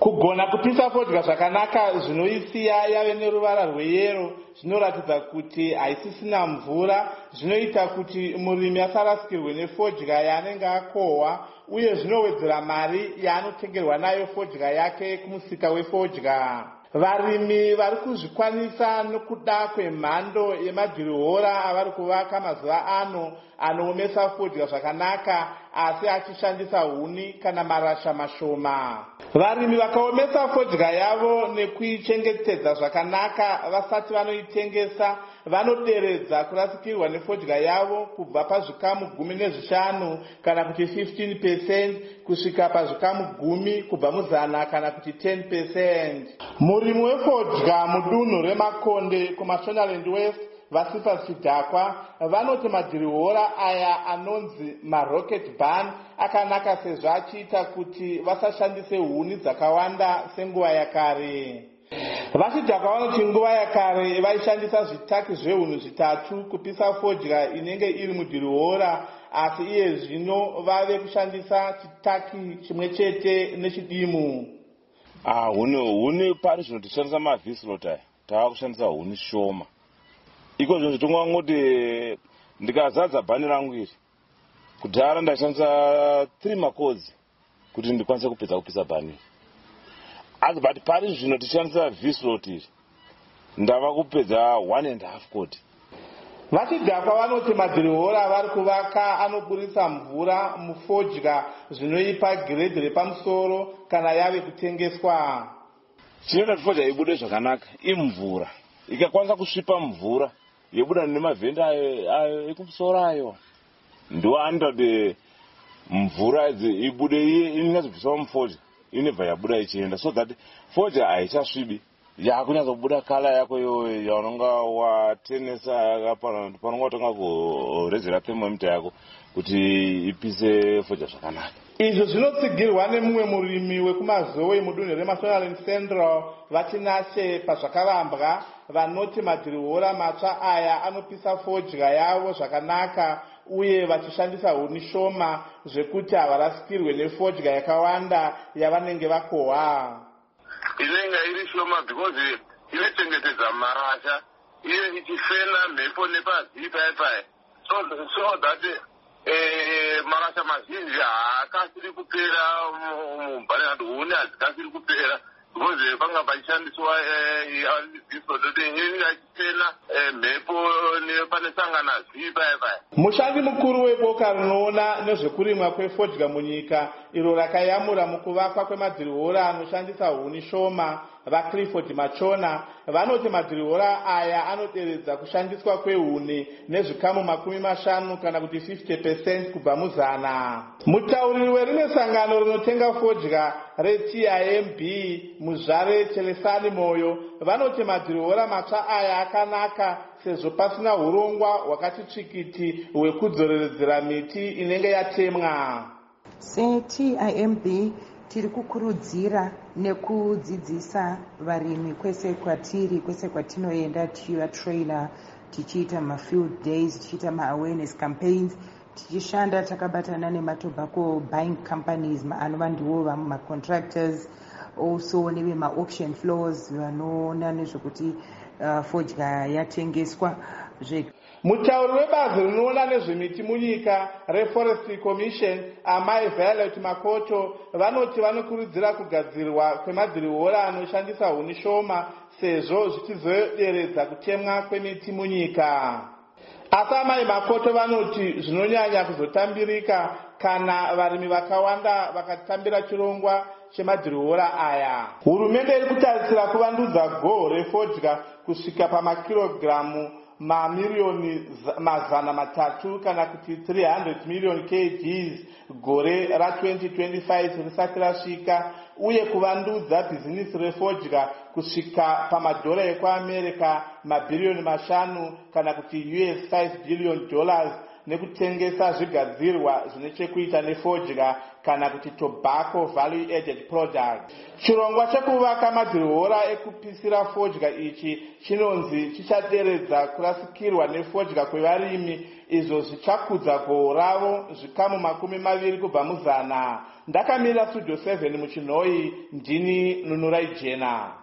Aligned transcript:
kugona 0.00 0.46
kupisa 0.46 0.90
fodya 0.90 1.22
zvakanaka 1.22 1.98
zvinoisiya 1.98 2.86
yave 2.86 3.14
neruvara 3.14 3.64
rweyero 3.66 4.32
zvinoratidza 4.60 5.20
kuti 5.20 5.74
haisisina 5.74 6.46
mvura 6.46 7.08
zvinoita 7.32 7.86
kuti 7.86 8.34
murimi 8.38 8.80
asarasikirwe 8.80 9.52
nefodya 9.52 10.20
yaanenge 10.20 10.66
akohwa 10.66 11.46
uye 11.68 11.94
zvinowedzera 11.94 12.60
mari 12.60 13.12
yaanotengerwa 13.22 13.98
nayo 13.98 14.26
fodya 14.26 14.70
yake 14.70 15.16
kumusika 15.18 15.70
wefodya. 15.70 16.64
Varimi 16.94 17.74
vari 17.74 17.96
kuzvikwanisa 17.96 19.02
nokuda 19.02 19.68
kwemhando 19.68 20.54
yemadhirihora 20.54 21.64
avari 21.64 21.90
kuvaka 21.90 22.40
mazuva 22.40 22.86
ano 22.86 23.32
anoomesa 23.58 24.30
fodya 24.30 24.66
zvakanaka 24.66 25.48
asi 25.74 26.08
achishandisa 26.08 26.80
huni 26.80 27.32
kana 27.32 27.64
marasha 27.64 28.14
mashoma 28.14 29.06
varimi 29.34 29.76
vakaomesa 29.76 30.48
fodya 30.48 30.90
yavo 30.90 31.48
nekuichengetedza 31.54 32.74
zvakanaka. 32.74 33.60
Vasati 33.70 34.12
vanoitengesa 34.14 35.18
vanoderedza 35.46 36.44
kurasikirwa 36.44 37.08
nefodya 37.08 37.56
yavo 37.56 38.06
kubva 38.06 38.44
pazvikamu 38.44 39.06
gumi 39.16 39.34
nezvishanu 39.34 40.18
kana 40.42 40.64
kuti 40.64 40.84
15 40.84 41.40
pecent 41.40 41.98
kusvika 42.24 42.68
pazvikamu 42.68 43.24
gumi 43.38 43.82
kubva 43.82 44.12
muzana 44.12 44.66
kana 44.66 44.90
kuti 44.90 45.10
10 45.10 45.42
pecent 45.48 46.28
murimi 46.60 47.02
wefodya 47.02 47.86
mudunhu 47.86 48.42
remakonde 48.42 49.26
kumashonaland 49.28 50.08
west 50.08 50.40
vasifas 50.70 51.26
chidhakwa 51.26 52.06
vanoti 52.20 52.68
madhirihora 52.68 53.56
aya 53.56 54.06
anonzi 54.06 54.76
marocket 54.82 55.58
ban 55.58 55.92
akanaka 56.18 56.76
sezvo 56.76 57.10
achiita 57.10 57.64
kuti 57.64 58.18
vasashandise 58.18 58.96
huni 58.96 59.36
dzakawanda 59.36 60.30
senguva 60.36 60.70
yakare. 60.70 61.64
Vachidhakwa 62.34 62.92
vanoti 62.92 63.24
nguva 63.24 63.50
yakare 63.50 64.20
vaishandisa 64.20 64.84
zvitaki 64.84 65.34
zvehunhu 65.34 65.78
zvitatu 65.78 66.44
kupisa 66.44 66.94
fodya 66.94 67.54
inenge 67.54 67.90
iri 67.90 68.12
mudhirihora 68.12 69.08
asi 69.32 69.62
iye 69.62 69.96
zvino 69.96 70.62
vave 70.62 70.98
kushandisa 70.98 71.74
chitaki 71.82 72.56
chimwe 72.66 72.88
chete 72.88 73.56
nechidimu. 73.56 74.46
Ah, 75.24 75.46
huni 75.46 75.76
huni 75.76 76.34
pari 76.34 76.62
zvino 76.62 76.80
tichishandisa 76.80 77.18
mavhislot 77.18 77.86
aya? 77.86 78.00
Tava 78.26 78.48
kushandisa 78.50 78.86
huni 78.86 79.16
shoma 79.16 79.66
iko 80.62 80.72
zvinhu 80.78 80.90
zvitingangoti 80.92 81.58
ndikazadza 82.60 83.22
bhani 83.22 83.46
rangu 83.46 83.74
iri. 83.74 83.94
Kudhara 84.80 85.20
ndaishandisa 85.22 85.68
three 86.40 86.54
makodzi 86.54 87.12
kuti 87.72 87.92
ndikwanise 87.92 88.28
kupedza 88.28 88.56
kupisa 88.56 88.84
bhani. 88.84 89.08
Iri 89.08 89.18
asi 90.40 90.60
but 90.60 90.84
pari 90.84 91.14
zvino 91.14 91.38
tichishandisa 91.38 91.90
vslot 91.90 92.46
iri 92.46 92.66
ndava 93.56 93.94
kupedza 93.94 94.56
one 94.56 94.90
and 94.92 95.02
half 95.02 95.28
code 95.32 95.56
vachidhakwa 96.52 97.14
vanoti 97.14 97.54
madhirihora 97.54 98.28
vari 98.28 98.48
kuvaka 98.48 99.18
anoburisa 99.18 99.88
mvura 99.88 100.56
mufodya 100.56 101.44
zvinoipa 101.70 102.36
giredhi 102.36 102.80
repamusoro 102.80 103.74
kana 103.88 104.12
yave 104.12 104.40
kutengeswa. 104.40 105.48
Chinoita 106.26 106.52
kuti 106.52 106.64
fodya 106.64 106.88
ibude 106.88 107.14
zvakanaka 107.14 107.66
imvura. 107.82 108.50
Ikakwanisa 108.88 109.36
kusvipa 109.36 109.80
mvura 109.80 110.30
yobuda 110.72 111.06
nemavhenda 111.06 111.66
ayo 111.66 112.50
ekumusoro 112.50 112.98
ayo 113.04 113.36
ndo 114.10 114.38
anoita 114.38 114.66
kuti 114.72 115.16
mvura 115.90 116.48
ibude 116.88 117.18
inyatsobviswa 117.58 118.16
mufodya 118.16 118.56
inobva 118.92 119.26
yabuda 119.26 119.58
ichienda. 119.58 119.98
So 119.98 120.10
that 120.12 120.28
fodya 120.74 121.06
haichasvibi. 121.06 121.80
Yakunyatsobuda 122.18 123.00
kala 123.00 123.30
yako 123.30 123.58
iyoyo 123.58 124.04
yaunonga 124.04 124.44
watenesa 124.44 126.16
panonga 126.20 126.84
watonga 126.84 127.12
kurezera 127.12 128.20
pemomita 128.20 128.66
yako 128.72 128.92
kuti 129.34 129.58
ipise 130.08 130.82
fodya 130.82 131.06
zvakanaka 131.06 131.69
izvo 131.80 132.04
zvinotsigirwa 132.04 132.86
nemumwe 132.88 133.24
murimi 133.24 133.80
wekumazowe 133.86 134.60
mudunhu 134.60 134.94
remasonaland 134.94 135.56
central 135.64 136.16
vachinashe 136.50 137.38
pazvakarambwa 137.46 138.30
vanoti 138.68 139.22
madhirihora 139.22 139.92
matsva 139.92 140.40
aya 140.42 140.82
anopisa 140.82 141.38
fodya 141.38 141.90
yavo 141.90 142.32
zvakanaka 142.32 143.22
uye 143.46 143.86
vachishandisa 143.86 144.50
huni 144.50 144.80
shoma 144.80 145.44
zvekuti 145.64 146.14
havarasikirwe 146.14 146.92
nefodya 146.92 147.52
yakawanda 147.52 148.36
yavanenge 148.54 149.06
vakohwa. 149.08 150.00
Inenge 150.78 151.18
iri 151.30 151.48
shoma 151.48 151.82
because 151.88 152.20
inochengetedza 152.72 153.52
marasha 153.52 154.22
iye 154.64 154.98
ichifena 154.98 155.68
mhepo 155.68 156.06
nepazii 156.06 156.68
pai 156.68 156.92
pai 156.98 157.24
so 157.68 158.36
that 158.42 158.89
marasha 160.02 160.44
mazhinji 160.44 160.98
haakasiri 161.00 161.92
kupera 161.92 162.42
mubhani 163.18 163.64
ati 163.72 163.84
huni 163.84 164.12
hadzikasiri 164.14 164.68
kupera 164.70 165.20
because 165.54 165.96
panga 165.98 166.22
pachishandiswa 166.24 166.92
disodoti 168.08 168.60
inenge 168.68 169.04
achifena 169.06 169.66
mhepo 170.12 170.49
pane 171.30 171.48
sangana 171.56 171.92
zii 172.12 172.30
pai 172.30 172.54
pai 172.60 172.78
mushandi 172.96 173.40
mukuru 173.42 173.82
weboka 173.82 174.32
rinoona 174.32 175.00
nezvekurimwa 175.06 175.70
kwefodya 175.70 176.28
munyika 176.28 176.88
iro 177.12 177.34
rakayamura 177.34 178.06
mukuvakwa 178.06 178.64
kwemadhirihora 178.64 179.48
anoshandisa 179.48 180.06
huni 180.08 180.42
shoma 180.42 181.00
vaclifford 181.26 181.94
machona 181.94 182.62
vanoti 182.86 183.28
madhirihora 183.28 184.06
aya 184.06 184.46
anoderedza 184.46 185.16
kushandiswa 185.16 185.78
kwehuni 185.78 186.46
nezvikamu 186.68 187.22
makumi 187.24 187.58
mashanu 187.58 188.16
kana 188.16 188.40
kuti 188.40 188.58
50 188.58 189.02
pecent 189.02 189.50
kubva 189.52 189.76
muzana. 189.76 190.62
Mutauriri 190.86 191.48
werimwe 191.48 191.88
sangano 191.94 192.40
rinotenga 192.40 192.92
fodya 192.92 193.52
retimb 193.76 194.80
muzvare 195.40 196.04
telesani 196.04 196.70
moyo 196.70 197.18
vanoti 197.40 197.84
madhirihora 197.84 198.46
matsva 198.46 198.88
aya 198.88 199.18
akanaka 199.18 199.98
sezvo 200.24 200.50
pasina 200.50 200.96
urongwa 200.96 201.50
hwakati 201.66 202.02
tsvikiti 202.02 202.88
hwekudzoreredzera 202.92 204.00
miti 204.02 204.48
inenge 204.62 204.90
yatemwa. 204.90 205.90
Setimb 206.38 207.64
tiri 208.28 208.48
kukurudzira 208.48 209.52
nekudzidzisa 209.76 211.16
varimi 211.40 211.94
kwese 211.94 212.34
kwatiri 212.34 213.00
kwese 213.00 213.28
kwatinoenda 213.28 214.06
tichivatraina 214.06 215.08
tichiita 215.50 216.00
mafield 216.00 216.62
days 216.64 216.98
tichiita 217.00 217.30
maawareness 217.32 217.96
campaigns 217.96 218.56
tichishanda 218.94 219.62
takabatana 219.62 220.30
nematobacco 220.30 221.20
buying 221.30 221.56
companies 221.68 222.24
anova 222.40 222.68
ndivo 222.68 223.02
vamacontractors 223.02 224.28
also 224.78 225.30
nevemaauction 225.30 226.14
floors 226.14 226.72
vanoona 226.74 227.52
nezvekuti 227.52 228.14
uh, 228.60 228.84
fodya 228.84 229.46
yatengeswa 229.46 230.36
mutauri 231.44 231.92
webazi 231.92 232.40
rinoona 232.40 232.86
nezvemiti 232.86 233.42
munyika 233.42 234.08
reforestry 234.26 234.98
commission 234.98 235.58
amai 235.84 236.28
violet 236.28 236.76
makoto 236.76 237.56
vanoti 237.72 238.20
vanokurudzira 238.20 238.92
kugadzirwa 238.92 239.70
kwemadhirihora 239.84 240.64
anoshandisa 240.64 241.26
huni 241.26 241.54
shoma 241.54 242.06
sezvo 242.40 242.88
zvichizoderedza 242.88 244.06
kutemwa 244.06 244.62
kwemiti 244.62 245.12
munyika. 245.12 246.00
Asi 246.70 246.94
amai 246.94 247.24
makoto 247.24 247.72
vanoti 247.72 248.40
zvinonyanya 248.42 249.04
kuzotambirika 249.04 250.16
kana 250.38 250.94
varimi 250.96 251.26
vakawanda 251.28 252.12
vakatambira 252.12 252.82
chirongwa 252.82 253.46
chemadhirihora 253.70 254.58
aya. 254.58 255.06
Hurumende 255.24 255.76
iri 255.76 255.86
kutarisira 255.86 256.46
kuvandudza 256.46 257.08
goho 257.08 257.48
refodya 257.48 258.18
kusvika 258.50 258.88
pamakirogiramu 258.88 260.10
mamiriyoni 260.38 261.48
mazana 261.78 262.32
matatu 262.32 263.00
kana 263.04 263.26
kuti 263.26 263.52
300 263.72 264.26
million 264.26 264.62
kgs. 264.68 265.40
Gore 265.82 266.26
ra2025 266.26 267.64
risati 267.64 267.98
rasvika 268.00 268.70
uye 268.96 269.24
kuvandudza 269.26 270.02
bhizinisi 270.02 270.58
refodya 270.58 271.28
kusvika 271.54 272.26
pamadhora 272.30 272.82
ekuamerica 272.84 273.80
mabhiriyoni 274.04 274.62
mashanu 274.62 275.38
kana 275.54 275.74
kuti 275.74 275.98
us 275.98 276.52
5 276.52 276.84
billion 276.86 277.28
dollars 277.28 277.72
nekutengesa 278.06 278.92
zvigadzirwa 278.92 279.82
zvine 279.88 280.10
chekuita 280.10 280.62
nefodya 280.62 281.36
kana 281.62 281.90
kuti 281.90 282.10
tobacco 282.10 282.86
value 282.86 283.36
added 283.36 283.68
product. 283.68 284.32
Chirongwa 284.62 285.06
chekuvaka 285.06 285.70
madhirihora 285.70 286.44
ekupisira 286.52 287.24
fodya 287.24 287.70
ichi 287.70 288.22
chinonzi 288.42 289.10
chichaderedza 289.10 290.06
kurasikirwa 290.06 290.86
nefodya 290.86 291.46
kwevarimi 291.46 292.26
izvo 292.48 292.80
zvichakudza 292.80 293.58
gohwo 293.58 293.94
ravo 293.94 294.46
zvikamu 294.52 294.98
makumi 294.98 295.38
maviri 295.38 295.78
kubva 295.78 296.04
muzana. 296.04 296.84
Ndakamirira 297.08 297.66
studio 297.66 297.94
7 297.94 298.38
muchinhoi 298.38 299.14
ndini 299.32 300.02
nunurai 300.02 300.46
jena 300.46 301.12